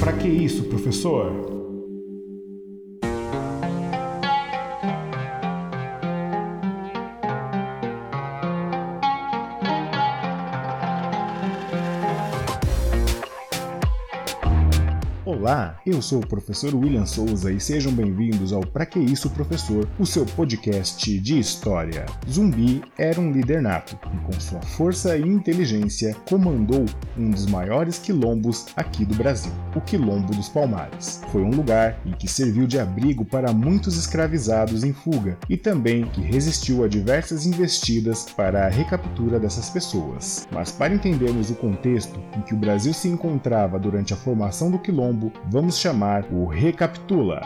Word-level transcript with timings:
Para 0.00 0.12
que 0.12 0.28
isso, 0.28 0.64
professor? 0.64 1.57
Eu 15.90 16.02
sou 16.02 16.18
o 16.18 16.26
professor 16.26 16.74
William 16.74 17.06
Souza 17.06 17.50
e 17.50 17.58
sejam 17.58 17.90
bem-vindos 17.90 18.52
ao 18.52 18.60
Pra 18.60 18.84
Que 18.84 18.98
Isso 18.98 19.30
Professor, 19.30 19.88
o 19.98 20.04
seu 20.04 20.26
podcast 20.26 21.18
de 21.18 21.38
história. 21.38 22.04
Zumbi 22.30 22.82
era 22.98 23.18
um 23.18 23.32
líder 23.32 23.62
nato 23.62 23.98
e, 24.14 24.18
com 24.18 24.38
sua 24.38 24.60
força 24.60 25.16
e 25.16 25.22
inteligência, 25.22 26.14
comandou 26.28 26.84
um 27.16 27.30
dos 27.30 27.46
maiores 27.46 27.98
quilombos 27.98 28.66
aqui 28.76 29.06
do 29.06 29.14
Brasil, 29.14 29.50
o 29.74 29.80
Quilombo 29.80 30.34
dos 30.34 30.50
Palmares. 30.50 31.22
Foi 31.32 31.42
um 31.42 31.50
lugar 31.50 31.98
em 32.04 32.12
que 32.12 32.28
serviu 32.28 32.66
de 32.66 32.78
abrigo 32.78 33.24
para 33.24 33.50
muitos 33.50 33.96
escravizados 33.96 34.84
em 34.84 34.92
fuga 34.92 35.38
e 35.48 35.56
também 35.56 36.04
que 36.04 36.20
resistiu 36.20 36.84
a 36.84 36.88
diversas 36.88 37.46
investidas 37.46 38.26
para 38.36 38.66
a 38.66 38.68
recaptura 38.68 39.40
dessas 39.40 39.70
pessoas. 39.70 40.46
Mas 40.52 40.70
para 40.70 40.92
entendermos 40.92 41.48
o 41.48 41.54
contexto 41.54 42.20
em 42.36 42.42
que 42.42 42.52
o 42.52 42.58
Brasil 42.58 42.92
se 42.92 43.08
encontrava 43.08 43.78
durante 43.78 44.12
a 44.12 44.16
formação 44.16 44.70
do 44.70 44.78
Quilombo, 44.78 45.32
vamos 45.50 45.77
chamar 45.78 46.24
o 46.32 46.44
Recapitula. 46.44 47.40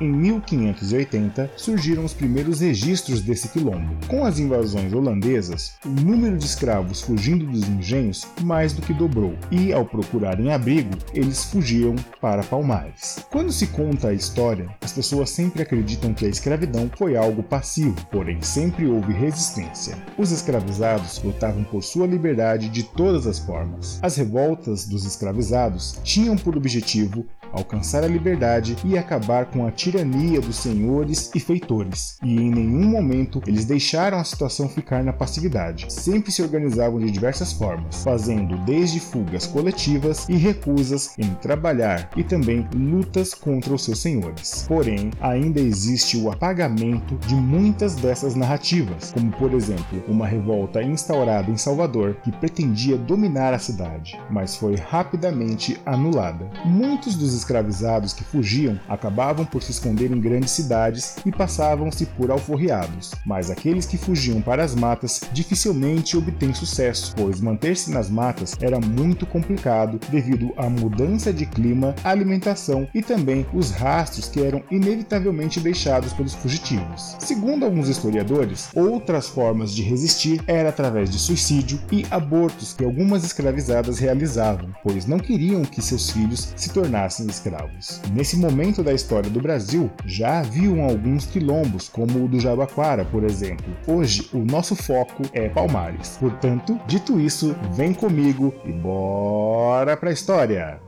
Em 0.00 0.12
1580 0.12 1.50
surgiram 1.56 2.04
os 2.04 2.14
primeiros 2.14 2.60
registros 2.60 3.20
desse 3.20 3.48
quilombo. 3.48 3.96
Com 4.06 4.24
as 4.24 4.38
invasões 4.38 4.92
holandesas, 4.92 5.74
o 5.84 5.88
número 5.88 6.38
de 6.38 6.44
escravos 6.44 7.00
fugindo 7.00 7.44
dos 7.46 7.68
engenhos 7.68 8.24
mais 8.42 8.72
do 8.72 8.80
que 8.80 8.94
dobrou, 8.94 9.34
e 9.50 9.72
ao 9.72 9.84
procurarem 9.84 10.52
abrigo, 10.52 10.96
eles 11.12 11.44
fugiam 11.46 11.96
para 12.20 12.44
Palmares. 12.44 13.26
Quando 13.28 13.50
se 13.50 13.66
conta 13.66 14.08
a 14.08 14.14
história, 14.14 14.68
as 14.80 14.92
pessoas 14.92 15.30
sempre 15.30 15.62
acreditam 15.62 16.14
que 16.14 16.26
a 16.26 16.28
escravidão 16.28 16.88
foi 16.96 17.16
algo 17.16 17.42
passivo, 17.42 17.96
porém 18.06 18.40
sempre 18.40 18.86
houve 18.86 19.12
resistência. 19.12 19.98
Os 20.16 20.30
escravizados 20.30 21.20
lutavam 21.24 21.64
por 21.64 21.82
sua 21.82 22.06
liberdade 22.06 22.68
de 22.68 22.84
todas 22.84 23.26
as 23.26 23.40
formas. 23.40 23.98
As 24.00 24.14
revoltas 24.14 24.86
dos 24.86 25.04
escravizados 25.04 25.98
tinham 26.04 26.36
por 26.36 26.56
objetivo 26.56 27.26
alcançar 27.58 28.04
a 28.04 28.08
liberdade 28.08 28.76
e 28.84 28.96
acabar 28.96 29.46
com 29.46 29.66
a 29.66 29.70
tirania 29.70 30.40
dos 30.40 30.56
senhores 30.56 31.30
e 31.34 31.40
feitores. 31.40 32.18
E 32.22 32.36
em 32.36 32.50
nenhum 32.50 32.84
momento 32.84 33.42
eles 33.46 33.64
deixaram 33.64 34.18
a 34.18 34.24
situação 34.24 34.68
ficar 34.68 35.02
na 35.02 35.12
passividade. 35.12 35.92
Sempre 35.92 36.32
se 36.32 36.42
organizavam 36.42 36.98
de 36.98 37.10
diversas 37.10 37.52
formas, 37.52 38.02
fazendo 38.02 38.56
desde 38.64 39.00
fugas 39.00 39.46
coletivas 39.46 40.28
e 40.28 40.36
recusas 40.36 41.18
em 41.18 41.28
trabalhar 41.34 42.10
e 42.16 42.22
também 42.22 42.66
lutas 42.74 43.34
contra 43.34 43.74
os 43.74 43.84
seus 43.84 43.98
senhores. 43.98 44.64
Porém, 44.68 45.10
ainda 45.20 45.60
existe 45.60 46.16
o 46.16 46.30
apagamento 46.30 47.16
de 47.26 47.34
muitas 47.34 47.94
dessas 47.96 48.34
narrativas, 48.34 49.12
como 49.12 49.30
por 49.32 49.52
exemplo, 49.52 50.02
uma 50.08 50.26
revolta 50.26 50.82
instaurada 50.82 51.50
em 51.50 51.56
Salvador 51.56 52.16
que 52.22 52.32
pretendia 52.32 52.96
dominar 52.96 53.52
a 53.54 53.58
cidade, 53.58 54.18
mas 54.30 54.56
foi 54.56 54.76
rapidamente 54.76 55.80
anulada. 55.84 56.50
Muitos 56.64 57.16
dos 57.16 57.34
escravizados 57.48 58.12
que 58.12 58.22
fugiam 58.22 58.78
acabavam 58.86 59.44
por 59.44 59.62
se 59.62 59.70
esconder 59.70 60.12
em 60.12 60.20
grandes 60.20 60.50
cidades 60.50 61.16
e 61.24 61.32
passavam-se 61.32 62.04
por 62.04 62.30
alforriados, 62.30 63.12
mas 63.24 63.50
aqueles 63.50 63.86
que 63.86 63.96
fugiam 63.96 64.42
para 64.42 64.62
as 64.62 64.74
matas 64.74 65.22
dificilmente 65.32 66.16
obtêm 66.16 66.52
sucesso, 66.52 67.14
pois 67.16 67.40
manter-se 67.40 67.90
nas 67.90 68.10
matas 68.10 68.54
era 68.60 68.78
muito 68.78 69.24
complicado 69.24 69.98
devido 70.10 70.52
à 70.56 70.68
mudança 70.68 71.32
de 71.32 71.46
clima, 71.46 71.94
alimentação 72.04 72.86
e 72.94 73.00
também 73.00 73.46
os 73.54 73.70
rastros 73.70 74.28
que 74.28 74.42
eram 74.42 74.62
inevitavelmente 74.70 75.58
deixados 75.60 76.12
pelos 76.12 76.34
fugitivos. 76.34 77.16
Segundo 77.18 77.64
alguns 77.64 77.88
historiadores, 77.88 78.68
outras 78.74 79.28
formas 79.28 79.72
de 79.72 79.82
resistir 79.82 80.42
era 80.46 80.68
através 80.68 81.10
de 81.10 81.18
suicídio 81.18 81.80
e 81.90 82.04
abortos 82.10 82.74
que 82.74 82.84
algumas 82.84 83.24
escravizadas 83.24 83.98
realizavam, 83.98 84.74
pois 84.82 85.06
não 85.06 85.18
queriam 85.18 85.62
que 85.62 85.80
seus 85.80 86.10
filhos 86.10 86.52
se 86.54 86.70
tornassem 86.70 87.27
escravos. 87.28 88.00
Nesse 88.12 88.36
momento 88.36 88.82
da 88.82 88.92
história 88.92 89.30
do 89.30 89.40
Brasil, 89.40 89.90
já 90.04 90.40
haviam 90.40 90.82
alguns 90.82 91.26
quilombos, 91.26 91.88
como 91.88 92.24
o 92.24 92.28
do 92.28 92.40
Jabaquara, 92.40 93.04
por 93.04 93.24
exemplo. 93.24 93.72
Hoje, 93.86 94.28
o 94.32 94.38
nosso 94.38 94.74
foco 94.74 95.22
é 95.32 95.48
Palmares. 95.48 96.16
Portanto, 96.18 96.78
dito 96.86 97.20
isso, 97.20 97.54
vem 97.74 97.92
comigo 97.92 98.54
e 98.64 98.72
bora 98.72 99.96
pra 99.96 100.10
história! 100.10 100.87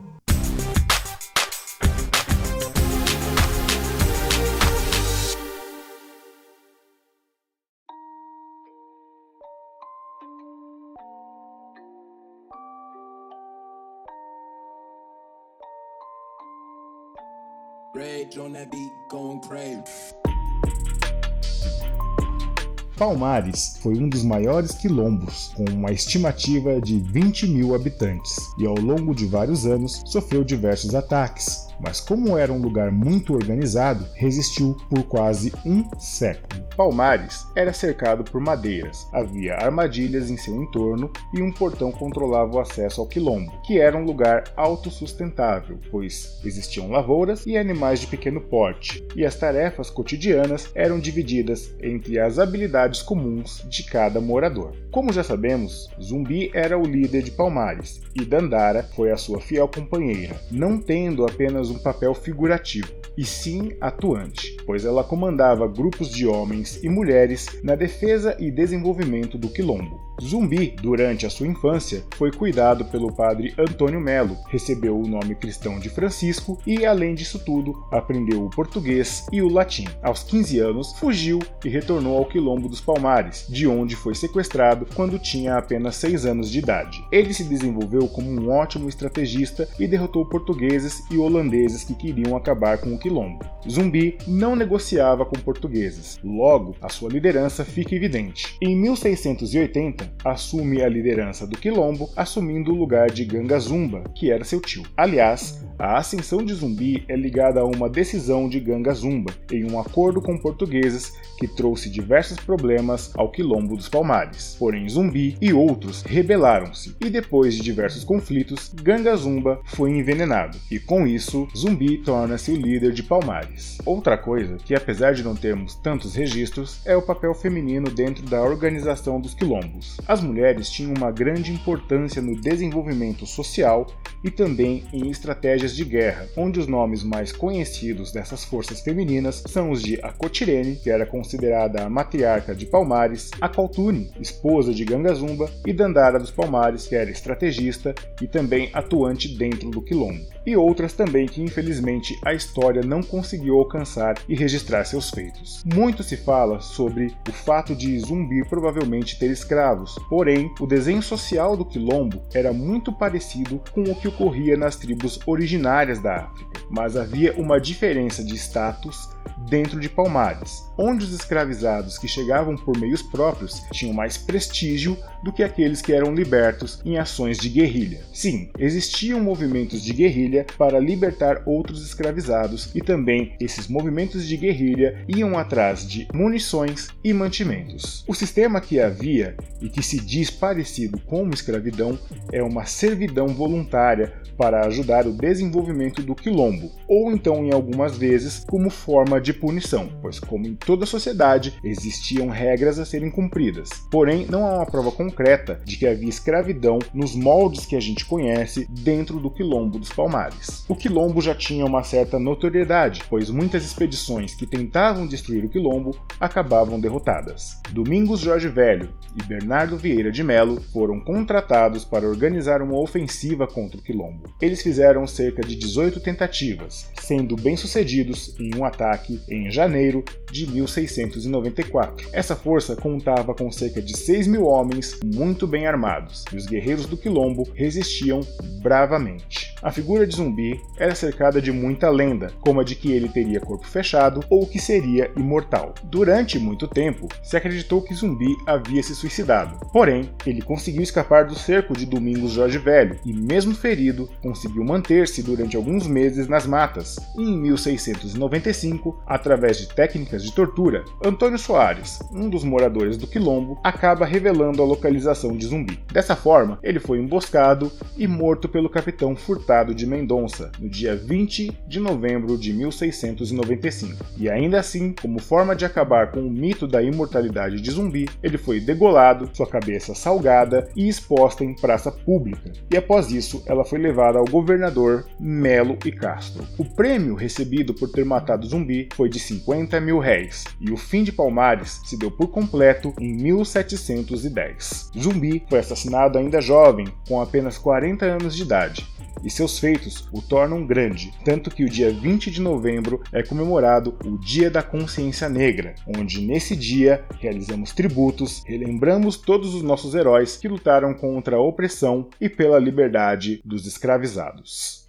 Palmares 22.95 23.77
foi 23.81 23.95
um 23.95 24.07
dos 24.07 24.23
maiores 24.23 24.71
quilombos, 24.71 25.51
com 25.57 25.65
uma 25.65 25.91
estimativa 25.91 26.79
de 26.79 27.01
20 27.01 27.47
mil 27.47 27.75
habitantes, 27.75 28.37
e 28.57 28.65
ao 28.65 28.75
longo 28.75 29.13
de 29.13 29.25
vários 29.25 29.65
anos 29.65 30.03
sofreu 30.05 30.41
diversos 30.41 30.95
ataques, 30.95 31.67
mas 31.81 31.99
como 31.99 32.37
era 32.37 32.51
um 32.51 32.61
lugar 32.61 32.91
muito 32.91 33.33
organizado, 33.33 34.05
resistiu 34.13 34.75
por 34.89 35.03
quase 35.03 35.51
um 35.65 35.83
século. 35.99 36.61
Palmares 36.75 37.45
era 37.55 37.73
cercado 37.73 38.23
por 38.23 38.39
madeiras, 38.39 39.07
havia 39.11 39.55
armadilhas 39.55 40.29
em 40.29 40.37
seu 40.37 40.55
entorno 40.55 41.11
e 41.33 41.41
um 41.41 41.51
portão 41.51 41.91
controlava 41.91 42.55
o 42.55 42.59
acesso 42.59 43.01
ao 43.01 43.07
quilombo, 43.07 43.51
que 43.65 43.79
era 43.79 43.97
um 43.97 44.05
lugar 44.05 44.45
autossustentável, 44.55 45.79
pois 45.89 46.39
existiam 46.43 46.89
lavouras 46.89 47.45
e 47.45 47.57
animais 47.57 47.99
de 47.99 48.07
pequeno 48.07 48.41
porte, 48.41 49.05
e 49.15 49.25
as 49.25 49.35
tarefas 49.35 49.89
cotidianas 49.89 50.71
eram 50.75 50.99
divididas 50.99 51.73
entre 51.81 52.19
as 52.19 52.39
habilidades 52.39 53.01
comuns 53.01 53.65
de 53.69 53.83
cada 53.83 54.21
morador. 54.21 54.73
Como 54.91 55.13
já 55.13 55.23
sabemos, 55.23 55.89
Zumbi 56.01 56.51
era 56.53 56.77
o 56.77 56.85
líder 56.85 57.23
de 57.23 57.31
Palmares 57.31 58.01
e 58.15 58.25
Dandara 58.25 58.83
foi 58.95 59.11
a 59.11 59.17
sua 59.17 59.39
fiel 59.39 59.67
companheira, 59.67 60.39
não 60.51 60.77
tendo 60.77 61.25
apenas 61.25 61.69
um 61.71 61.79
papel 61.79 62.13
figurativo, 62.13 62.91
e 63.17 63.25
sim 63.25 63.71
atuante, 63.81 64.57
pois 64.65 64.85
ela 64.85 65.03
comandava 65.03 65.67
grupos 65.67 66.09
de 66.09 66.27
homens 66.27 66.81
e 66.83 66.89
mulheres 66.89 67.61
na 67.63 67.75
defesa 67.75 68.35
e 68.39 68.51
desenvolvimento 68.51 69.37
do 69.37 69.49
quilombo. 69.49 70.10
Zumbi, 70.23 70.75
durante 70.81 71.25
a 71.25 71.29
sua 71.29 71.47
infância, 71.47 72.03
foi 72.15 72.31
cuidado 72.31 72.85
pelo 72.85 73.11
padre 73.11 73.53
Antônio 73.57 73.99
Melo, 73.99 74.37
recebeu 74.49 74.99
o 74.99 75.07
nome 75.07 75.35
cristão 75.35 75.79
de 75.79 75.89
Francisco 75.89 76.59
e, 76.65 76.85
além 76.85 77.15
disso 77.15 77.39
tudo, 77.39 77.83
aprendeu 77.91 78.45
o 78.45 78.49
português 78.49 79.25
e 79.31 79.41
o 79.41 79.49
latim. 79.49 79.85
Aos 80.01 80.23
15 80.23 80.59
anos, 80.59 80.93
fugiu 80.93 81.39
e 81.65 81.69
retornou 81.69 82.17
ao 82.17 82.25
Quilombo 82.25 82.69
dos 82.69 82.81
Palmares, 82.81 83.45
de 83.49 83.67
onde 83.67 83.95
foi 83.95 84.13
sequestrado 84.13 84.85
quando 84.95 85.17
tinha 85.17 85.57
apenas 85.57 85.95
6 85.95 86.25
anos 86.25 86.51
de 86.51 86.59
idade. 86.59 87.03
Ele 87.11 87.33
se 87.33 87.43
desenvolveu 87.43 88.07
como 88.07 88.29
um 88.29 88.49
ótimo 88.49 88.87
estrategista 88.87 89.67
e 89.79 89.87
derrotou 89.87 90.25
portugueses 90.25 91.03
e 91.09 91.17
holandeses 91.17 91.83
que 91.83 91.95
queriam 91.95 92.35
acabar 92.35 92.77
com 92.77 92.93
o 92.93 92.99
Quilombo. 92.99 93.43
Zumbi 93.69 94.17
não 94.27 94.55
negociava 94.55 95.25
com 95.25 95.39
portugueses, 95.39 96.19
logo 96.23 96.75
a 96.81 96.89
sua 96.89 97.09
liderança 97.09 97.65
fica 97.65 97.95
evidente. 97.95 98.55
Em 98.61 98.75
1680, 98.75 100.10
assume 100.23 100.81
a 100.81 100.89
liderança 100.89 101.47
do 101.47 101.57
Quilombo, 101.57 102.09
assumindo 102.15 102.71
o 102.71 102.75
lugar 102.75 103.09
de 103.09 103.25
Gangazumba, 103.25 104.03
que 104.15 104.31
era 104.31 104.43
seu 104.43 104.61
tio. 104.61 104.83
Aliás, 104.95 105.65
a 105.81 105.97
ascensão 105.97 106.45
de 106.45 106.53
Zumbi 106.53 107.03
é 107.07 107.15
ligada 107.15 107.59
a 107.59 107.65
uma 107.65 107.89
decisão 107.89 108.47
de 108.47 108.59
Gangazumba, 108.59 109.33
em 109.51 109.71
um 109.71 109.79
acordo 109.79 110.21
com 110.21 110.37
portugueses 110.37 111.13
que 111.39 111.47
trouxe 111.47 111.89
diversos 111.89 112.37
problemas 112.37 113.11
ao 113.17 113.31
Quilombo 113.31 113.75
dos 113.75 113.89
Palmares. 113.89 114.55
Porém, 114.59 114.87
Zumbi 114.87 115.35
e 115.41 115.51
outros 115.51 116.03
rebelaram-se, 116.03 116.95
e 117.01 117.09
depois 117.09 117.55
de 117.55 117.63
diversos 117.63 118.03
conflitos, 118.03 118.71
Gangazumba 118.75 119.59
foi 119.65 119.89
envenenado, 119.89 120.55
e 120.69 120.77
com 120.77 121.07
isso, 121.07 121.47
Zumbi 121.57 121.97
torna-se 121.97 122.51
o 122.51 122.55
líder 122.55 122.93
de 122.93 123.01
Palmares. 123.01 123.79
Outra 123.83 124.19
coisa, 124.19 124.57
que 124.63 124.75
apesar 124.75 125.15
de 125.15 125.23
não 125.23 125.35
termos 125.35 125.73
tantos 125.73 126.13
registros, 126.13 126.79
é 126.85 126.95
o 126.95 127.01
papel 127.01 127.33
feminino 127.33 127.89
dentro 127.89 128.23
da 128.27 128.43
organização 128.43 129.19
dos 129.19 129.33
quilombos. 129.33 129.97
As 130.07 130.21
mulheres 130.21 130.69
tinham 130.69 130.93
uma 130.95 131.09
grande 131.09 131.51
importância 131.51 132.21
no 132.21 132.39
desenvolvimento 132.39 133.25
social 133.25 133.87
e 134.23 134.29
também 134.29 134.83
em 134.93 135.09
estratégias 135.09 135.70
de 135.75 135.85
guerra, 135.85 136.27
onde 136.35 136.59
os 136.59 136.67
nomes 136.67 137.03
mais 137.03 137.31
conhecidos 137.31 138.11
dessas 138.11 138.43
forças 138.43 138.81
femininas 138.81 139.43
são 139.47 139.71
os 139.71 139.81
de 139.81 139.99
Acotirene, 140.01 140.75
que 140.75 140.89
era 140.89 141.05
considerada 141.05 141.83
a 141.83 141.89
matriarca 141.89 142.53
de 142.55 142.65
Palmares, 142.65 143.31
a 143.39 143.47
Kaltune, 143.47 144.11
esposa 144.19 144.73
de 144.73 144.85
Gangazumba, 144.85 145.49
e 145.65 145.73
Dandara 145.73 146.19
dos 146.19 146.31
Palmares, 146.31 146.87
que 146.87 146.95
era 146.95 147.09
estrategista 147.09 147.93
e 148.21 148.27
também 148.27 148.69
atuante 148.73 149.27
dentro 149.27 149.69
do 149.69 149.81
quilombo, 149.81 150.25
e 150.45 150.55
outras 150.55 150.93
também 150.93 151.27
que 151.27 151.41
infelizmente 151.41 152.17
a 152.23 152.33
história 152.33 152.81
não 152.81 153.01
conseguiu 153.01 153.57
alcançar 153.57 154.15
e 154.27 154.35
registrar 154.35 154.85
seus 154.85 155.09
feitos. 155.09 155.63
Muito 155.65 156.03
se 156.03 156.17
fala 156.17 156.59
sobre 156.59 157.13
o 157.27 157.31
fato 157.31 157.75
de 157.75 157.97
Zumbi 157.99 158.43
provavelmente 158.45 159.17
ter 159.17 159.29
escravos, 159.29 159.95
porém 160.09 160.51
o 160.59 160.67
desenho 160.67 161.01
social 161.01 161.55
do 161.55 161.65
quilombo 161.65 162.21
era 162.33 162.53
muito 162.53 162.91
parecido 162.91 163.61
com 163.71 163.83
o 163.83 163.95
que 163.95 164.07
ocorria 164.07 164.57
nas 164.57 164.75
tribos 164.75 165.19
originárias 165.51 165.99
da 165.99 166.15
África, 166.15 166.61
mas 166.69 166.95
havia 166.95 167.33
uma 167.33 167.59
diferença 167.59 168.23
de 168.23 168.35
status 168.35 169.09
dentro 169.49 169.79
de 169.79 169.89
Palmares, 169.89 170.63
onde 170.77 171.05
os 171.05 171.13
escravizados 171.13 171.97
que 171.97 172.07
chegavam 172.07 172.55
por 172.55 172.77
meios 172.77 173.01
próprios 173.01 173.61
tinham 173.71 173.93
mais 173.93 174.17
prestígio 174.17 174.97
do 175.23 175.31
que 175.31 175.43
aqueles 175.43 175.81
que 175.81 175.93
eram 175.93 176.13
libertos 176.13 176.81
em 176.83 176.97
ações 176.97 177.37
de 177.37 177.49
guerrilha. 177.49 178.01
Sim, 178.13 178.49
existiam 178.57 179.19
movimentos 179.19 179.83
de 179.83 179.93
guerrilha 179.93 180.45
para 180.57 180.79
libertar 180.79 181.43
outros 181.45 181.85
escravizados 181.85 182.71
e 182.73 182.81
também 182.81 183.35
esses 183.39 183.67
movimentos 183.67 184.27
de 184.27 184.37
guerrilha 184.37 185.05
iam 185.07 185.37
atrás 185.37 185.87
de 185.87 186.07
munições 186.13 186.89
e 187.03 187.13
mantimentos. 187.13 188.03
O 188.07 188.13
sistema 188.13 188.61
que 188.61 188.79
havia 188.79 189.35
e 189.61 189.69
que 189.69 189.83
se 189.83 189.99
diz 189.99 190.29
parecido 190.29 190.99
com 191.01 191.23
uma 191.23 191.33
escravidão 191.33 191.97
é 192.31 192.41
uma 192.41 192.65
servidão 192.65 193.27
voluntária 193.27 194.13
para 194.37 194.65
ajudar 194.65 195.05
o 195.05 195.13
desenvolvimento 195.13 196.01
do 196.01 196.15
quilombo, 196.15 196.71
ou 196.87 197.11
então 197.11 197.45
em 197.45 197.53
algumas 197.53 197.95
vezes 197.95 198.43
como 198.47 198.69
forma 198.69 199.21
de 199.21 199.30
punição, 199.33 199.89
pois 200.01 200.19
como 200.19 200.47
em 200.47 200.55
toda 200.55 200.85
sociedade 200.85 201.57
existiam 201.63 202.27
regras 202.27 202.79
a 202.79 202.85
serem 202.85 203.09
cumpridas. 203.09 203.69
Porém, 203.89 204.25
não 204.29 204.45
há 204.45 204.57
uma 204.57 204.65
prova 204.65 204.91
concreta 204.91 205.59
de 205.65 205.77
que 205.77 205.87
havia 205.87 206.09
escravidão 206.09 206.79
nos 206.93 207.15
moldes 207.15 207.65
que 207.65 207.75
a 207.75 207.79
gente 207.79 208.05
conhece 208.05 208.67
dentro 208.69 209.19
do 209.19 209.29
quilombo 209.31 209.79
dos 209.79 209.91
Palmares. 209.91 210.65
O 210.67 210.75
quilombo 210.75 211.21
já 211.21 211.35
tinha 211.35 211.65
uma 211.65 211.83
certa 211.83 212.19
notoriedade, 212.19 213.03
pois 213.09 213.29
muitas 213.29 213.63
expedições 213.63 214.33
que 214.33 214.45
tentavam 214.45 215.07
destruir 215.07 215.43
o 215.45 215.49
quilombo 215.49 215.97
acabavam 216.19 216.79
derrotadas. 216.79 217.59
Domingos 217.71 218.19
Jorge 218.19 218.47
Velho 218.47 218.89
e 219.15 219.23
Bernardo 219.23 219.77
Vieira 219.77 220.11
de 220.11 220.23
Melo 220.23 220.61
foram 220.73 220.99
contratados 220.99 221.83
para 221.83 222.07
organizar 222.07 222.61
uma 222.61 222.79
ofensiva 222.79 223.47
contra 223.47 223.79
o 223.79 223.83
quilombo. 223.83 224.33
Eles 224.41 224.61
fizeram 224.61 225.05
cerca 225.05 225.41
de 225.41 225.55
18 225.55 225.99
tentativas, 225.99 226.89
sendo 226.99 227.35
bem-sucedidos 227.35 228.35
em 228.39 228.55
um 228.55 228.65
ataque 228.65 229.20
em 229.29 229.51
janeiro 229.51 230.03
de 230.31 230.47
1694. 230.47 232.09
Essa 232.13 232.35
força 232.35 232.75
contava 232.75 233.33
com 233.33 233.51
cerca 233.51 233.81
de 233.81 233.97
6 233.97 234.27
mil 234.27 234.45
homens 234.45 234.99
muito 235.03 235.45
bem 235.45 235.67
armados, 235.67 236.25
e 236.31 236.37
os 236.37 236.45
guerreiros 236.45 236.85
do 236.85 236.97
Quilombo 236.97 237.47
resistiam 237.53 238.21
bravamente. 238.61 239.51
A 239.61 239.71
figura 239.71 240.07
de 240.07 240.15
Zumbi 240.15 240.59
era 240.77 240.95
cercada 240.95 241.39
de 241.39 241.51
muita 241.51 241.89
lenda, 241.89 242.31
como 242.39 242.59
a 242.59 242.63
de 242.63 242.75
que 242.75 242.91
ele 242.91 243.07
teria 243.07 243.39
corpo 243.39 243.67
fechado 243.67 244.23
ou 244.27 244.47
que 244.47 244.59
seria 244.59 245.11
imortal. 245.15 245.75
Durante 245.83 246.39
muito 246.39 246.67
tempo, 246.67 247.07
se 247.21 247.37
acreditou 247.37 247.81
que 247.81 247.93
Zumbi 247.93 248.35
havia 248.47 248.81
se 248.81 248.95
suicidado. 248.95 249.63
Porém, 249.71 250.09
ele 250.25 250.41
conseguiu 250.41 250.81
escapar 250.81 251.25
do 251.25 251.35
cerco 251.35 251.75
de 251.75 251.85
Domingos 251.85 252.31
Jorge 252.31 252.57
Velho 252.57 252.99
e, 253.05 253.13
mesmo 253.13 253.53
ferido, 253.53 254.09
conseguiu 254.21 254.63
manter-se 254.63 255.21
durante 255.21 255.55
alguns 255.55 255.85
meses 255.85 256.27
nas 256.27 256.47
matas. 256.47 256.95
E 257.15 257.21
em 257.21 257.37
1695, 257.37 259.03
através 259.11 259.57
de 259.57 259.67
técnicas 259.67 260.23
de 260.23 260.31
tortura, 260.31 260.85
Antônio 261.03 261.37
Soares, 261.37 261.99
um 262.13 262.29
dos 262.29 262.45
moradores 262.45 262.95
do 262.95 263.05
Quilombo, 263.05 263.59
acaba 263.61 264.05
revelando 264.05 264.61
a 264.61 264.65
localização 264.65 265.35
de 265.35 265.45
Zumbi. 265.45 265.79
Dessa 265.91 266.15
forma, 266.15 266.57
ele 266.63 266.79
foi 266.79 266.99
emboscado 266.99 267.69
e 267.97 268.07
morto 268.07 268.47
pelo 268.47 268.69
capitão 268.69 269.13
Furtado 269.13 269.75
de 269.75 269.85
Mendonça 269.85 270.49
no 270.57 270.69
dia 270.69 270.95
20 270.95 271.51
de 271.67 271.79
novembro 271.79 272.37
de 272.37 272.53
1695. 272.53 274.05
E 274.17 274.29
ainda 274.29 274.59
assim, 274.59 274.95
como 275.01 275.19
forma 275.19 275.55
de 275.55 275.65
acabar 275.65 276.11
com 276.11 276.21
o 276.21 276.31
mito 276.31 276.65
da 276.65 276.81
imortalidade 276.81 277.59
de 277.59 277.69
Zumbi, 277.69 278.07
ele 278.23 278.37
foi 278.37 278.61
degolado, 278.61 279.29
sua 279.33 279.47
cabeça 279.47 279.93
salgada 279.93 280.69
e 280.73 280.87
exposta 280.87 281.43
em 281.43 281.53
praça 281.53 281.91
pública. 281.91 282.53
E 282.71 282.77
após 282.77 283.11
isso, 283.11 283.43
ela 283.45 283.65
foi 283.65 283.79
levada 283.79 284.19
ao 284.19 284.25
governador 284.25 285.05
Melo 285.19 285.77
e 285.85 285.91
Castro. 285.91 286.45
O 286.57 286.63
prêmio 286.63 287.15
recebido 287.15 287.73
por 287.73 287.91
ter 287.91 288.05
matado 288.05 288.47
Zumbi 288.47 288.87
foi 289.01 289.09
de 289.09 289.17
50 289.19 289.81
mil 289.81 289.97
réis, 289.97 290.43
e 290.59 290.71
o 290.71 290.77
fim 290.77 291.03
de 291.03 291.11
Palmares 291.11 291.81
se 291.83 291.97
deu 291.97 292.11
por 292.11 292.27
completo 292.27 292.93
em 292.99 293.15
1710. 293.15 294.91
Zumbi 294.95 295.43
foi 295.49 295.57
assassinado 295.57 296.19
ainda 296.19 296.39
jovem, 296.39 296.85
com 297.07 297.19
apenas 297.19 297.57
40 297.57 298.05
anos 298.05 298.35
de 298.35 298.43
idade, 298.43 298.85
e 299.23 299.29
seus 299.31 299.57
feitos 299.57 300.07
o 300.11 300.21
tornam 300.21 300.67
grande, 300.67 301.11
tanto 301.25 301.49
que 301.49 301.63
o 301.63 301.69
dia 301.69 301.91
20 301.91 302.29
de 302.29 302.39
novembro 302.39 303.01
é 303.11 303.23
comemorado 303.23 303.97
o 304.05 304.19
Dia 304.19 304.51
da 304.51 304.61
Consciência 304.61 305.27
Negra, 305.27 305.73
onde 305.97 306.21
nesse 306.21 306.55
dia 306.55 307.03
realizamos 307.19 307.71
tributos, 307.71 308.43
relembramos 308.45 309.17
todos 309.17 309.55
os 309.55 309.63
nossos 309.63 309.95
heróis 309.95 310.37
que 310.37 310.47
lutaram 310.47 310.93
contra 310.93 311.37
a 311.37 311.41
opressão 311.41 312.07
e 312.21 312.29
pela 312.29 312.59
liberdade 312.59 313.41
dos 313.43 313.65
escravizados. 313.65 314.80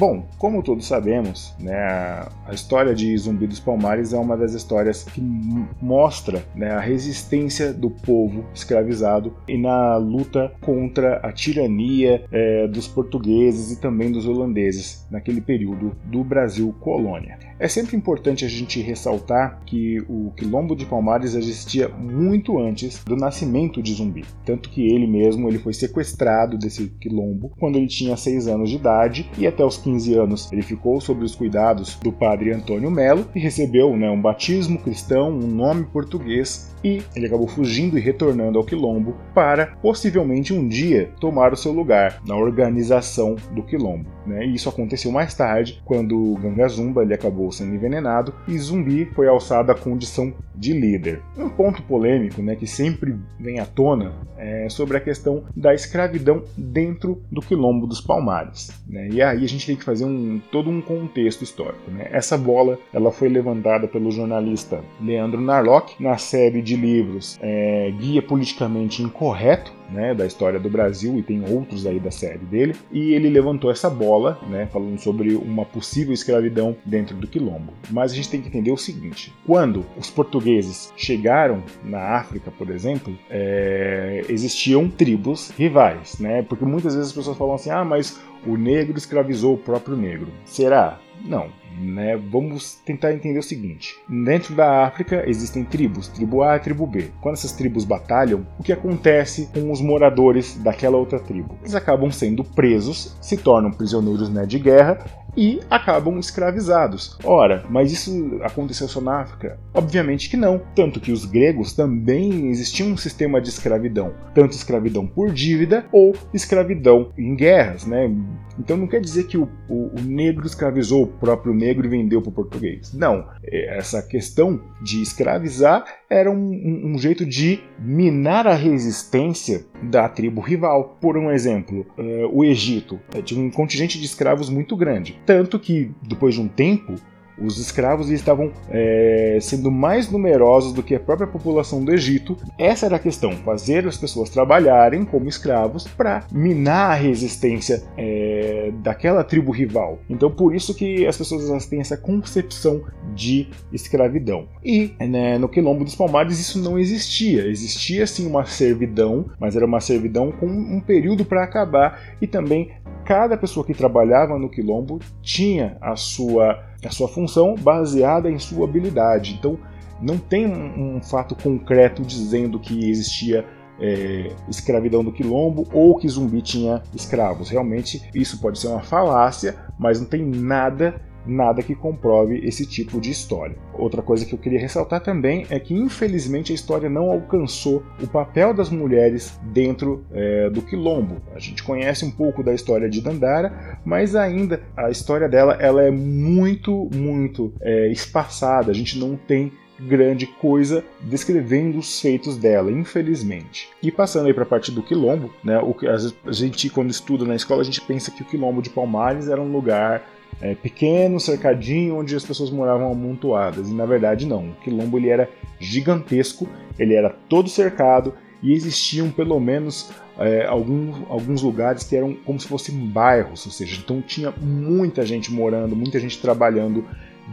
Bom, 0.00 0.26
como 0.38 0.62
todos 0.62 0.86
sabemos, 0.86 1.54
né, 1.60 1.76
a 1.76 2.54
história 2.54 2.94
de 2.94 3.14
Zumbi 3.18 3.46
dos 3.46 3.60
Palmares 3.60 4.14
é 4.14 4.18
uma 4.18 4.34
das 4.34 4.54
histórias 4.54 5.04
que 5.04 5.20
mostra 5.20 6.42
né, 6.54 6.70
a 6.70 6.80
resistência 6.80 7.70
do 7.70 7.90
povo 7.90 8.46
escravizado 8.54 9.36
e 9.46 9.58
na 9.58 9.98
luta 9.98 10.54
contra 10.62 11.18
a 11.18 11.30
tirania 11.30 12.24
é, 12.32 12.66
dos 12.66 12.88
portugueses 12.88 13.72
e 13.72 13.78
também 13.78 14.10
dos 14.10 14.26
holandeses 14.26 15.06
naquele 15.10 15.42
período 15.42 15.94
do 16.06 16.24
Brasil 16.24 16.74
colônia. 16.80 17.38
É 17.58 17.68
sempre 17.68 17.94
importante 17.94 18.42
a 18.42 18.48
gente 18.48 18.80
ressaltar 18.80 19.60
que 19.66 20.00
o 20.08 20.32
Quilombo 20.34 20.74
de 20.74 20.86
Palmares 20.86 21.34
existia 21.34 21.90
muito 21.90 22.58
antes 22.58 23.04
do 23.04 23.16
nascimento 23.16 23.82
de 23.82 23.92
Zumbi, 23.92 24.24
tanto 24.46 24.70
que 24.70 24.80
ele 24.80 25.06
mesmo 25.06 25.46
ele 25.46 25.58
foi 25.58 25.74
sequestrado 25.74 26.56
desse 26.56 26.88
quilombo 26.98 27.52
quando 27.60 27.76
ele 27.76 27.86
tinha 27.86 28.16
6 28.16 28.48
anos 28.48 28.70
de 28.70 28.76
idade 28.76 29.30
e 29.36 29.46
até 29.46 29.62
os 29.62 29.76
15 29.76 29.89
anos 29.94 30.50
ele 30.52 30.62
ficou 30.62 31.00
sob 31.00 31.24
os 31.24 31.34
cuidados 31.34 31.96
do 31.96 32.12
padre 32.12 32.52
Antônio 32.52 32.90
Melo 32.90 33.26
e 33.34 33.40
recebeu 33.40 33.96
né, 33.96 34.10
um 34.10 34.20
batismo 34.20 34.78
cristão, 34.78 35.30
um 35.30 35.46
nome 35.46 35.84
português 35.84 36.74
e 36.82 37.02
ele 37.14 37.26
acabou 37.26 37.46
fugindo 37.46 37.98
e 37.98 38.00
retornando 38.00 38.58
ao 38.58 38.64
Quilombo 38.64 39.14
para 39.34 39.66
possivelmente 39.82 40.52
um 40.52 40.66
dia 40.66 41.10
tomar 41.20 41.52
o 41.52 41.56
seu 41.56 41.72
lugar 41.72 42.20
na 42.26 42.36
organização 42.36 43.36
do 43.52 43.62
Quilombo. 43.62 44.08
Né? 44.26 44.46
E 44.46 44.54
isso 44.54 44.68
aconteceu 44.68 45.10
mais 45.10 45.34
tarde, 45.34 45.80
quando 45.84 46.38
Gangazumba 46.40 47.02
ele 47.02 47.14
acabou 47.14 47.50
sendo 47.50 47.74
envenenado 47.74 48.34
e 48.46 48.58
Zumbi 48.58 49.06
foi 49.14 49.28
alçado 49.28 49.72
à 49.72 49.74
condição 49.74 50.32
de 50.54 50.72
líder. 50.72 51.22
Um 51.36 51.48
ponto 51.48 51.82
polêmico 51.82 52.42
né, 52.42 52.54
que 52.54 52.66
sempre 52.66 53.16
vem 53.38 53.60
à 53.60 53.66
tona 53.66 54.12
é 54.36 54.68
sobre 54.68 54.96
a 54.96 55.00
questão 55.00 55.44
da 55.56 55.74
escravidão 55.74 56.42
dentro 56.56 57.22
do 57.30 57.40
Quilombo 57.40 57.86
dos 57.86 58.00
Palmares. 58.00 58.70
Né? 58.86 59.08
E 59.10 59.22
aí 59.22 59.44
a 59.44 59.48
gente 59.48 59.66
tem 59.66 59.76
que 59.76 59.84
fazer 59.84 60.04
um, 60.04 60.40
todo 60.50 60.70
um 60.70 60.80
contexto 60.80 61.42
histórico. 61.42 61.90
Né? 61.90 62.08
Essa 62.10 62.36
bola 62.36 62.78
ela 62.92 63.10
foi 63.10 63.28
levantada 63.28 63.88
pelo 63.88 64.10
jornalista 64.10 64.80
Leandro 65.00 65.40
Narlock 65.40 66.02
na 66.02 66.16
série 66.18 66.62
de 66.62 66.76
livros 66.76 67.38
é, 67.40 67.90
Guia 67.98 68.22
Politicamente 68.22 69.02
Incorreto, 69.02 69.72
né, 69.92 70.14
da 70.14 70.26
história 70.26 70.58
do 70.58 70.70
Brasil 70.70 71.18
e 71.18 71.22
tem 71.22 71.42
outros 71.50 71.86
aí 71.86 71.98
da 71.98 72.10
série 72.10 72.38
dele. 72.38 72.74
E 72.90 73.12
ele 73.14 73.28
levantou 73.28 73.70
essa 73.70 73.90
bola, 73.90 74.38
né, 74.48 74.66
falando 74.66 74.98
sobre 74.98 75.34
uma 75.34 75.64
possível 75.64 76.12
escravidão 76.12 76.76
dentro 76.84 77.16
do 77.16 77.26
quilombo. 77.26 77.72
Mas 77.90 78.12
a 78.12 78.14
gente 78.14 78.30
tem 78.30 78.40
que 78.40 78.48
entender 78.48 78.72
o 78.72 78.76
seguinte: 78.76 79.32
quando 79.46 79.84
os 79.96 80.10
portugueses 80.10 80.92
chegaram 80.96 81.62
na 81.84 82.16
África, 82.16 82.50
por 82.50 82.70
exemplo, 82.70 83.16
é, 83.28 84.24
existiam 84.28 84.88
tribos 84.88 85.50
rivais, 85.50 86.18
né? 86.18 86.42
Porque 86.42 86.64
muitas 86.64 86.94
vezes 86.94 87.10
as 87.10 87.16
pessoas 87.16 87.36
falam 87.36 87.54
assim: 87.54 87.70
ah, 87.70 87.84
mas 87.84 88.20
o 88.46 88.56
negro 88.56 88.96
escravizou 88.96 89.54
o 89.54 89.58
próprio 89.58 89.96
negro. 89.96 90.28
Será? 90.44 90.98
Não, 91.24 91.48
né, 91.80 92.16
vamos 92.16 92.74
tentar 92.84 93.12
entender 93.12 93.38
o 93.38 93.42
seguinte: 93.42 93.96
dentro 94.08 94.54
da 94.54 94.86
África 94.86 95.24
existem 95.26 95.64
tribos, 95.64 96.08
tribo 96.08 96.42
A 96.42 96.56
e 96.56 96.60
tribo 96.60 96.86
B. 96.86 97.10
Quando 97.20 97.34
essas 97.34 97.52
tribos 97.52 97.84
batalham, 97.84 98.46
o 98.58 98.62
que 98.62 98.72
acontece 98.72 99.48
com 99.52 99.70
os 99.72 99.80
moradores 99.80 100.56
daquela 100.56 100.96
outra 100.96 101.18
tribo? 101.18 101.56
Eles 101.60 101.74
acabam 101.74 102.10
sendo 102.10 102.44
presos, 102.44 103.16
se 103.20 103.36
tornam 103.36 103.70
prisioneiros 103.70 104.28
né, 104.28 104.44
de 104.44 104.58
guerra 104.58 104.98
e 105.36 105.60
acabam 105.70 106.18
escravizados. 106.18 107.18
Ora, 107.24 107.64
mas 107.68 107.92
isso 107.92 108.38
aconteceu 108.42 108.88
só 108.88 109.00
na 109.00 109.20
África? 109.20 109.58
Obviamente 109.74 110.28
que 110.28 110.36
não. 110.36 110.60
Tanto 110.74 111.00
que 111.00 111.12
os 111.12 111.24
gregos 111.24 111.72
também 111.72 112.48
existia 112.48 112.86
um 112.86 112.96
sistema 112.96 113.40
de 113.40 113.48
escravidão, 113.48 114.14
tanto 114.34 114.52
escravidão 114.52 115.06
por 115.06 115.30
dívida 115.30 115.86
ou 115.92 116.14
escravidão 116.32 117.12
em 117.16 117.34
guerras, 117.34 117.86
né? 117.86 118.10
Então 118.58 118.76
não 118.76 118.86
quer 118.86 119.00
dizer 119.00 119.24
que 119.24 119.38
o, 119.38 119.48
o, 119.68 119.90
o 119.96 120.00
negro 120.02 120.46
escravizou 120.46 121.04
o 121.04 121.06
próprio 121.06 121.54
negro 121.54 121.86
e 121.86 121.88
vendeu 121.88 122.20
para 122.20 122.30
o 122.30 122.32
português. 122.32 122.92
Não. 122.92 123.26
É, 123.42 123.78
essa 123.78 124.02
questão 124.02 124.60
de 124.82 125.00
escravizar 125.00 125.84
era 126.08 126.30
um, 126.30 126.34
um, 126.34 126.92
um 126.92 126.98
jeito 126.98 127.24
de 127.24 127.60
minar 127.78 128.46
a 128.46 128.54
resistência 128.54 129.64
da 129.82 130.08
tribo 130.08 130.40
rival. 130.40 130.98
Por 131.00 131.16
um 131.16 131.30
exemplo, 131.30 131.86
uh, 131.96 132.28
o 132.32 132.44
Egito 132.44 132.98
tinha 133.24 133.40
um 133.40 133.50
contingente 133.50 133.98
de 133.98 134.04
escravos 134.04 134.50
muito 134.50 134.76
grande. 134.76 135.19
Tanto 135.26 135.58
que, 135.58 135.90
depois 136.02 136.34
de 136.34 136.40
um 136.40 136.48
tempo, 136.48 136.94
os 137.40 137.58
escravos 137.58 138.10
estavam 138.10 138.52
é, 138.68 139.38
sendo 139.40 139.70
mais 139.70 140.10
numerosos 140.10 140.72
do 140.72 140.82
que 140.82 140.94
a 140.94 141.00
própria 141.00 141.26
população 141.26 141.82
do 141.82 141.92
Egito. 141.92 142.36
Essa 142.58 142.86
era 142.86 142.96
a 142.96 142.98
questão: 142.98 143.32
fazer 143.32 143.86
as 143.86 143.96
pessoas 143.96 144.28
trabalharem 144.28 145.04
como 145.04 145.28
escravos 145.28 145.84
para 145.88 146.24
minar 146.30 146.90
a 146.90 146.94
resistência 146.94 147.82
é, 147.96 148.70
daquela 148.82 149.24
tribo 149.24 149.50
rival. 149.50 149.98
Então, 150.08 150.30
por 150.30 150.54
isso 150.54 150.74
que 150.74 151.06
as 151.06 151.16
pessoas 151.16 151.66
têm 151.66 151.80
essa 151.80 151.96
concepção 151.96 152.82
de 153.14 153.48
escravidão. 153.72 154.46
E 154.62 154.92
né, 155.00 155.38
no 155.38 155.48
Quilombo 155.48 155.84
dos 155.84 155.94
Palmares 155.94 156.38
isso 156.38 156.60
não 156.60 156.78
existia. 156.78 157.46
Existia 157.46 158.06
sim 158.06 158.26
uma 158.26 158.44
servidão, 158.44 159.30
mas 159.38 159.56
era 159.56 159.64
uma 159.64 159.80
servidão 159.80 160.30
com 160.30 160.46
um 160.46 160.80
período 160.80 161.24
para 161.24 161.42
acabar 161.42 162.16
e 162.20 162.26
também 162.26 162.70
cada 163.10 163.36
pessoa 163.36 163.66
que 163.66 163.74
trabalhava 163.74 164.38
no 164.38 164.48
quilombo 164.48 165.00
tinha 165.20 165.76
a 165.80 165.96
sua, 165.96 166.62
a 166.84 166.90
sua 166.92 167.08
função 167.08 167.56
baseada 167.56 168.30
em 168.30 168.38
sua 168.38 168.64
habilidade. 168.64 169.34
Então, 169.34 169.58
não 170.00 170.16
tem 170.16 170.46
um, 170.46 170.98
um 170.98 171.02
fato 171.02 171.34
concreto 171.34 172.02
dizendo 172.02 172.60
que 172.60 172.88
existia 172.88 173.44
é, 173.80 174.30
escravidão 174.48 175.02
do 175.02 175.10
quilombo 175.10 175.66
ou 175.72 175.98
que 175.98 176.08
zumbi 176.08 176.40
tinha 176.40 176.84
escravos. 176.94 177.50
Realmente, 177.50 178.00
isso 178.14 178.40
pode 178.40 178.60
ser 178.60 178.68
uma 178.68 178.80
falácia, 178.80 179.56
mas 179.76 179.98
não 180.00 180.06
tem 180.06 180.24
nada 180.24 181.02
nada 181.26 181.62
que 181.62 181.74
comprove 181.74 182.38
esse 182.44 182.66
tipo 182.66 183.00
de 183.00 183.10
história. 183.10 183.56
Outra 183.74 184.02
coisa 184.02 184.24
que 184.24 184.34
eu 184.34 184.38
queria 184.38 184.60
ressaltar 184.60 185.00
também 185.00 185.46
é 185.50 185.58
que, 185.58 185.74
infelizmente, 185.74 186.52
a 186.52 186.54
história 186.54 186.88
não 186.88 187.10
alcançou 187.10 187.82
o 188.02 188.06
papel 188.06 188.52
das 188.52 188.70
mulheres 188.70 189.38
dentro 189.52 190.04
é, 190.12 190.50
do 190.50 190.62
quilombo. 190.62 191.20
A 191.34 191.38
gente 191.38 191.62
conhece 191.62 192.04
um 192.04 192.10
pouco 192.10 192.42
da 192.42 192.54
história 192.54 192.88
de 192.88 193.00
Dandara, 193.00 193.78
mas 193.84 194.14
ainda 194.14 194.62
a 194.76 194.90
história 194.90 195.28
dela 195.28 195.56
ela 195.60 195.82
é 195.82 195.90
muito, 195.90 196.88
muito 196.94 197.52
é, 197.60 197.88
espaçada. 197.88 198.70
A 198.70 198.74
gente 198.74 198.98
não 198.98 199.16
tem 199.16 199.52
grande 199.80 200.26
coisa 200.26 200.84
descrevendo 201.00 201.78
os 201.78 202.00
feitos 202.00 202.36
dela, 202.36 202.70
infelizmente. 202.70 203.70
E 203.82 203.90
passando 203.90 204.26
aí 204.26 204.34
para 204.34 204.42
a 204.42 204.46
parte 204.46 204.70
do 204.70 204.82
quilombo, 204.82 205.32
né, 205.42 205.58
o 205.58 205.72
que 205.72 205.86
a 205.86 205.96
gente 206.30 206.68
quando 206.68 206.90
estuda 206.90 207.24
na 207.24 207.34
escola 207.34 207.62
a 207.62 207.64
gente 207.64 207.80
pensa 207.80 208.10
que 208.10 208.22
o 208.22 208.26
quilombo 208.26 208.60
de 208.60 208.70
Palmares 208.70 209.28
era 209.28 209.40
um 209.40 209.50
lugar 209.50 210.02
é, 210.40 210.54
pequeno, 210.54 211.20
cercadinho, 211.20 211.96
onde 211.96 212.14
as 212.14 212.24
pessoas 212.24 212.50
moravam 212.50 212.90
amontoadas. 212.90 213.68
E 213.68 213.74
na 213.74 213.86
verdade 213.86 214.26
não, 214.26 214.50
o 214.50 214.54
quilombo 214.62 214.98
ele 214.98 215.08
era 215.08 215.28
gigantesco, 215.58 216.48
ele 216.78 216.94
era 216.94 217.10
todo 217.28 217.48
cercado 217.48 218.14
e 218.42 218.52
existiam 218.52 219.10
pelo 219.10 219.38
menos 219.38 219.90
é, 220.18 220.46
alguns, 220.46 220.96
alguns 221.08 221.42
lugares 221.42 221.84
que 221.84 221.96
eram 221.96 222.14
como 222.14 222.40
se 222.40 222.48
fossem 222.48 222.74
bairros, 222.74 223.44
ou 223.46 223.52
seja, 223.52 223.80
então 223.82 224.00
tinha 224.00 224.32
muita 224.40 225.04
gente 225.04 225.32
morando, 225.32 225.76
muita 225.76 226.00
gente 226.00 226.20
trabalhando 226.20 226.84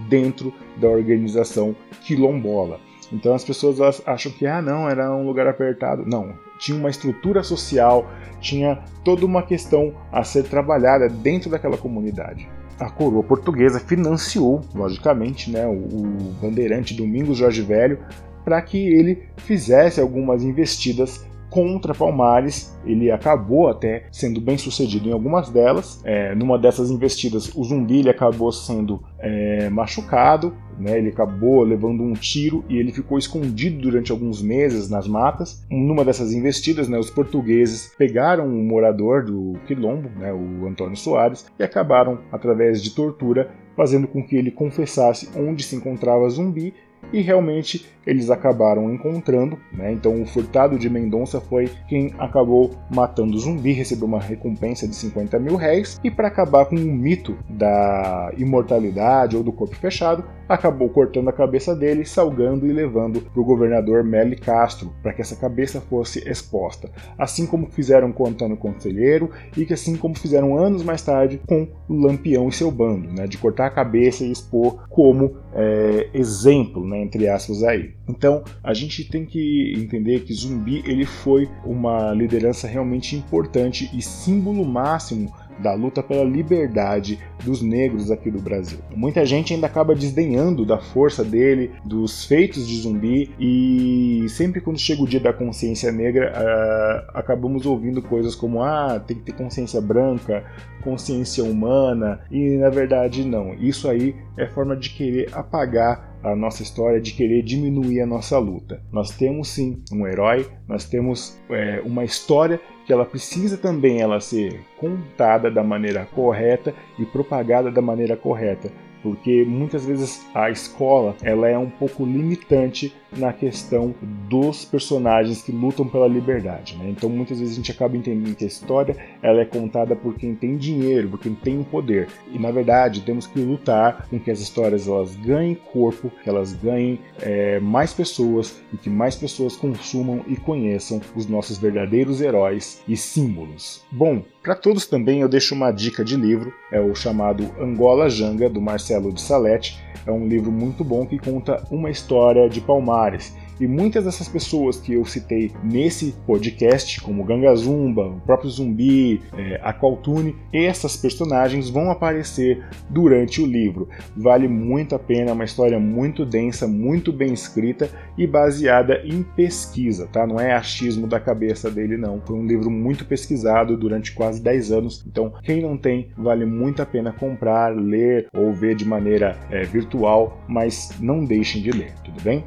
dentro 0.10 0.54
da 0.77 0.88
organização 0.88 1.75
quilombola. 2.04 2.80
Então 3.12 3.34
as 3.34 3.44
pessoas 3.44 3.80
acham 4.06 4.32
que 4.34 4.46
ah 4.46 4.62
não 4.62 4.89
era 4.89 5.16
um 5.16 5.25
lugar 5.25 5.48
apertado, 5.48 6.06
não 6.06 6.36
tinha 6.60 6.77
uma 6.77 6.89
estrutura 6.89 7.44
social, 7.44 8.10
tinha 8.42 8.84
toda 9.04 9.25
uma 9.25 9.44
questão 9.44 9.94
a 10.12 10.24
ser 10.24 10.44
trabalhada 10.44 11.08
dentro 11.08 11.50
daquela 11.50 11.77
comunidade 11.77 12.48
a 12.79 12.89
coroa 12.89 13.24
portuguesa 13.24 13.79
financiou, 13.79 14.62
logicamente, 14.74 15.50
né, 15.51 15.65
o, 15.65 16.34
bandeirante 16.41 16.93
Domingos 16.93 17.38
Jorge 17.38 17.62
Velho 17.62 18.00
para 18.43 18.62
que 18.62 18.77
ele 18.77 19.24
fizesse 19.36 20.00
algumas 20.00 20.41
investidas 20.41 21.27
contra 21.50 21.93
Palmares. 21.93 22.77
Ele 22.86 23.12
acabou 23.12 23.67
até 23.67 24.05
sendo 24.10 24.39
bem 24.39 24.57
sucedido 24.57 25.10
em 25.10 25.12
algumas 25.12 25.50
delas. 25.50 26.01
É, 26.05 26.34
numa 26.34 26.57
dessas 26.57 26.89
investidas, 26.89 27.51
o 27.53 27.63
zumbi 27.65 28.10
acabou 28.10 28.51
sendo 28.53 29.03
é, 29.19 29.69
machucado, 29.69 30.53
né? 30.77 30.98
ele 30.98 31.10
acabou 31.10 31.63
levando 31.63 32.03
um 32.03 32.13
tiro 32.13 32.63
e 32.69 32.77
ele 32.77 32.91
ficou 32.91 33.17
escondido 33.17 33.81
durante 33.81 34.12
alguns 34.12 34.41
meses 34.41 34.89
nas 34.89 35.07
matas. 35.07 35.63
Numa 35.69 36.03
dessas 36.05 36.34
investidas, 36.34 36.88
né, 36.88 36.98
os 36.98 37.10
portugueses 37.10 37.93
pegaram 37.98 38.48
um 38.48 38.63
morador 38.63 39.24
do 39.24 39.53
Quilombo, 39.65 40.10
né, 40.17 40.34
o 40.34 40.67
Antônio 40.67 40.96
Soares, 40.96 41.46
e 41.60 41.63
acabaram, 41.63 42.19
através 42.31 42.81
de 42.81 42.91
tortura, 42.91 43.50
fazendo 43.75 44.07
com 44.07 44.24
que 44.24 44.36
ele 44.36 44.51
confessasse 44.51 45.29
onde 45.38 45.63
se 45.63 45.75
encontrava 45.75 46.27
Zumbi 46.29 46.74
e 47.12 47.22
realmente 47.22 47.86
eles 48.08 48.30
acabaram 48.30 48.92
encontrando. 48.92 49.60
Né? 49.72 49.92
Então 49.92 50.22
o 50.22 50.26
Furtado 50.26 50.80
de 50.80 50.90
Mendonça 50.90 51.42
foi 51.42 51.70
quem 51.90 52.14
acabou 52.18 52.72
matando 52.90 53.36
o 53.36 53.40
zumbi, 53.40 53.74
recebeu 53.74 54.08
uma 54.08 54.20
recompensa 54.20 54.88
de 54.88 54.96
50 54.96 55.38
mil 55.38 55.58
réis 55.58 56.00
e 56.04 56.10
para 56.10 56.30
acabar 56.30 56.66
com 56.66 56.76
o 56.76 56.80
mito 56.80 57.38
da 57.50 58.32
imortalidade 58.38 59.36
ou 59.36 59.44
do 59.44 59.52
corpo 59.52 59.76
fechado, 59.76 60.24
acabou 60.48 60.88
cortando 60.90 61.28
a 61.28 61.34
cabeça 61.34 61.76
dele, 61.76 62.06
salgando 62.06 62.66
e 62.66 62.72
levando 62.72 63.20
para 63.20 63.42
o 63.42 63.46
governador 63.46 64.04
Meli 64.04 64.38
Castro 64.38 64.94
para 65.04 65.12
que 65.12 65.22
essa 65.22 65.36
cabeça 65.36 65.82
fosse 65.82 66.28
exposta, 66.30 66.90
assim 67.18 67.46
como 67.46 67.68
fizeram 67.68 68.14
com 68.14 68.26
Antônio 68.26 68.56
Conselheiro 68.56 69.30
e 69.58 69.66
que 69.66 69.74
assim 69.74 69.98
como 69.98 70.18
fizeram 70.18 70.58
anos 70.58 70.84
mais 70.84 71.02
tarde 71.02 71.42
com 71.46 71.68
Lampião 71.90 72.48
e 72.48 72.54
seu 72.54 72.72
bando, 72.72 73.12
né? 73.12 73.28
de 73.28 73.38
cortar 73.38 73.66
a 73.66 73.72
cabeça 73.72 74.24
e 74.24 74.32
expor 74.32 74.88
como 74.90 75.36
é, 75.54 76.10
exemplo, 76.14 76.88
né, 76.88 76.97
entre 77.01 77.27
aspas 77.27 77.63
aí. 77.63 77.94
Então 78.08 78.44
a 78.63 78.74
gente 78.74 79.04
tem 79.06 79.25
que 79.25 79.74
entender 79.77 80.22
que 80.22 80.34
Zumbi 80.34 80.84
ele 80.86 81.06
foi 81.06 81.50
uma 81.66 82.13
liderança 82.13 82.68
realmente 82.68 83.16
importante 83.16 83.89
e 83.94 84.01
símbolo 84.01 84.66
máximo 84.66 85.34
da 85.60 85.74
luta 85.74 86.04
pela 86.04 86.24
liberdade 86.24 87.20
dos 87.44 87.62
negros 87.62 88.12
aqui 88.12 88.30
do 88.30 88.40
Brasil. 88.40 88.80
Muita 88.96 89.26
gente 89.26 89.54
ainda 89.54 89.68
acaba 89.68 89.96
desdenhando 89.96 90.66
da 90.66 90.78
força 90.78 91.24
dele, 91.24 91.72
dos 91.84 92.26
feitos 92.26 92.68
de 92.68 92.82
zumbi, 92.82 93.32
e 93.40 94.26
sempre 94.30 94.62
quando 94.62 94.80
chega 94.80 95.02
o 95.02 95.08
dia 95.08 95.20
da 95.20 95.34
consciência 95.34 95.92
negra, 95.92 96.34
uh, 96.34 97.12
acabamos 97.18 97.66
ouvindo 97.66 98.02
coisas 98.02 98.36
como: 98.36 98.62
ah, 98.62 99.00
tem 99.00 99.18
que 99.18 99.24
ter 99.24 99.34
consciência 99.34 99.82
branca, 99.82 100.44
consciência 100.84 101.44
humana, 101.44 102.22
e 102.32 102.58
na 102.58 102.70
verdade 102.70 103.26
não. 103.26 103.54
Isso 103.54 103.90
aí 103.90 104.16
é 104.38 104.48
forma 104.48 104.76
de 104.76 104.90
querer 104.92 105.30
apagar 105.34 106.18
a 106.24 106.36
nossa 106.36 106.64
história, 106.64 107.00
de 107.00 107.14
querer 107.14 107.42
diminuir 107.44 108.02
a 108.02 108.06
nossa 108.06 108.38
luta. 108.38 108.82
Nós 108.92 109.12
temos 109.12 109.50
sim 109.50 109.82
um 109.92 110.06
herói, 110.08 110.48
nós 110.68 110.86
temos 110.86 111.40
é, 111.50 111.82
uma 111.86 112.04
história 112.04 112.60
que 112.88 112.94
ela 112.94 113.06
precisa 113.06 113.58
também 113.58 114.01
ela 114.01 114.22
ser 114.22 114.62
contada 114.77 115.51
da 115.51 115.62
maneira 115.62 116.08
correta 116.15 116.74
e 116.98 117.06
propagada 117.06 117.70
da 117.70 117.82
maneira 117.82 118.15
correta 118.15 118.72
porque 119.08 119.46
muitas 119.46 119.86
vezes 119.86 120.26
a 120.36 120.50
escola 120.50 121.16
ela 121.24 121.48
é 121.48 121.58
um 121.58 121.70
pouco 121.70 122.06
limitante 122.06 122.94
na 123.16 123.32
questão 123.32 123.96
dos 124.30 124.66
personagens 124.66 125.42
que 125.42 125.50
lutam 125.50 125.88
pela 125.88 126.10
liberdade. 126.10 126.76
Né? 126.76 126.90
Então 126.90 127.10
muitas 127.10 127.40
vezes 127.40 127.54
a 127.54 127.56
gente 127.56 127.72
acaba 127.72 127.96
entendendo 127.96 128.36
que 128.36 128.44
a 128.44 128.48
história 128.48 128.98
ela 129.24 129.40
é 129.40 129.46
contada 129.46 129.96
por 129.96 130.16
quem 130.16 130.36
tem 130.36 130.58
dinheiro, 130.58 131.08
por 131.08 131.20
quem 131.22 131.34
tem 131.34 131.64
poder. 131.64 132.10
E 132.34 132.38
na 132.38 132.52
verdade 132.52 133.02
temos 133.02 133.26
que 133.26 133.40
lutar 133.40 134.08
com 134.10 134.20
que 134.20 134.30
as 134.30 134.42
histórias 134.42 134.90
elas 134.90 135.16
ganhem 135.16 135.56
corpo, 135.56 136.12
que 136.22 136.30
elas 136.30 136.52
ganhem 136.52 137.00
é, 137.22 137.62
mais 137.62 137.94
pessoas 137.94 138.62
e 138.74 138.78
que 138.78 138.90
mais 138.90 139.16
pessoas 139.16 139.56
consumam 139.56 140.22
e 140.28 140.36
conheçam 140.36 141.00
os 141.16 141.28
nossos 141.28 141.58
verdadeiros 141.58 142.20
heróis 142.20 142.84
e 142.86 142.98
símbolos. 142.98 143.86
Bom, 143.90 144.22
para 144.48 144.56
todos 144.56 144.88
também 144.88 145.20
eu 145.20 145.27
deixo 145.27 145.54
uma 145.54 145.72
dica 145.72 146.06
de 146.06 146.16
livro, 146.16 146.54
é 146.72 146.80
o 146.80 146.96
chamado 146.96 147.54
Angola 147.60 148.10
Janga 148.10 148.50
do 148.50 148.62
Marcelo 148.62 149.12
de 149.12 149.20
Salete. 149.20 149.77
É 150.06 150.12
um 150.12 150.25
livro 150.25 150.54
muito 150.54 150.86
bom 150.86 151.06
que 151.06 151.20
conta 151.20 151.62
uma 151.70 151.89
história 151.89 152.48
de 152.48 152.62
Palmares 152.62 153.36
E 153.60 153.68
muitas 153.68 154.06
dessas 154.06 154.28
pessoas 154.28 154.80
que 154.80 154.94
eu 154.94 155.06
citei 155.06 155.52
nesse 155.64 156.14
podcast, 156.26 157.02
como 157.02 157.24
Ganga 157.24 157.56
Zumba, 157.56 158.08
o 158.08 158.22
próprio 158.22 158.50
Zumbi, 158.50 159.22
é, 159.36 159.60
a 159.64 159.74
Qualtune, 159.74 160.36
essas 160.54 160.96
personagens 160.96 161.70
vão 161.70 161.90
aparecer 161.90 162.64
durante 162.90 163.42
o 163.42 163.46
livro. 163.46 163.90
Vale 164.16 164.48
muito 164.48 164.94
a 164.96 165.00
pena, 165.00 165.32
é 165.32 165.34
uma 165.34 165.46
história 165.46 165.80
muito 165.80 166.26
densa, 166.26 166.68
muito 166.68 167.12
bem 167.12 167.34
escrita 167.34 167.90
e 168.18 168.28
baseada 168.28 169.02
em 169.04 169.24
pesquisa, 169.24 170.08
tá? 170.08 170.28
Não 170.28 170.40
é 170.40 170.54
achismo 170.54 171.08
da 171.08 171.20
cabeça 171.20 171.72
dele, 171.72 171.98
não. 171.98 172.22
Foi 172.26 172.36
um 172.36 172.46
livro 172.46 172.70
muito 172.70 173.06
pesquisado 173.06 173.76
durante 173.76 174.14
quase 174.14 174.42
10 174.42 174.72
anos, 174.72 175.04
então 175.08 175.34
quem 175.44 175.62
não 175.62 175.78
tem, 175.78 176.10
vale 176.16 176.46
muito 176.46 176.82
a 176.82 176.86
pena 176.86 177.12
comprar, 177.12 177.76
ler 177.76 178.28
ou 178.34 178.54
ver 178.54 178.76
de 178.76 178.86
maneira 178.86 179.38
é, 179.50 179.64
virtual, 179.64 180.44
mas 180.48 180.92
não 181.00 181.26
deixem 181.26 181.62
de 181.62 181.72
ler, 181.72 181.94
tudo 182.04 182.22
bem? 182.22 182.44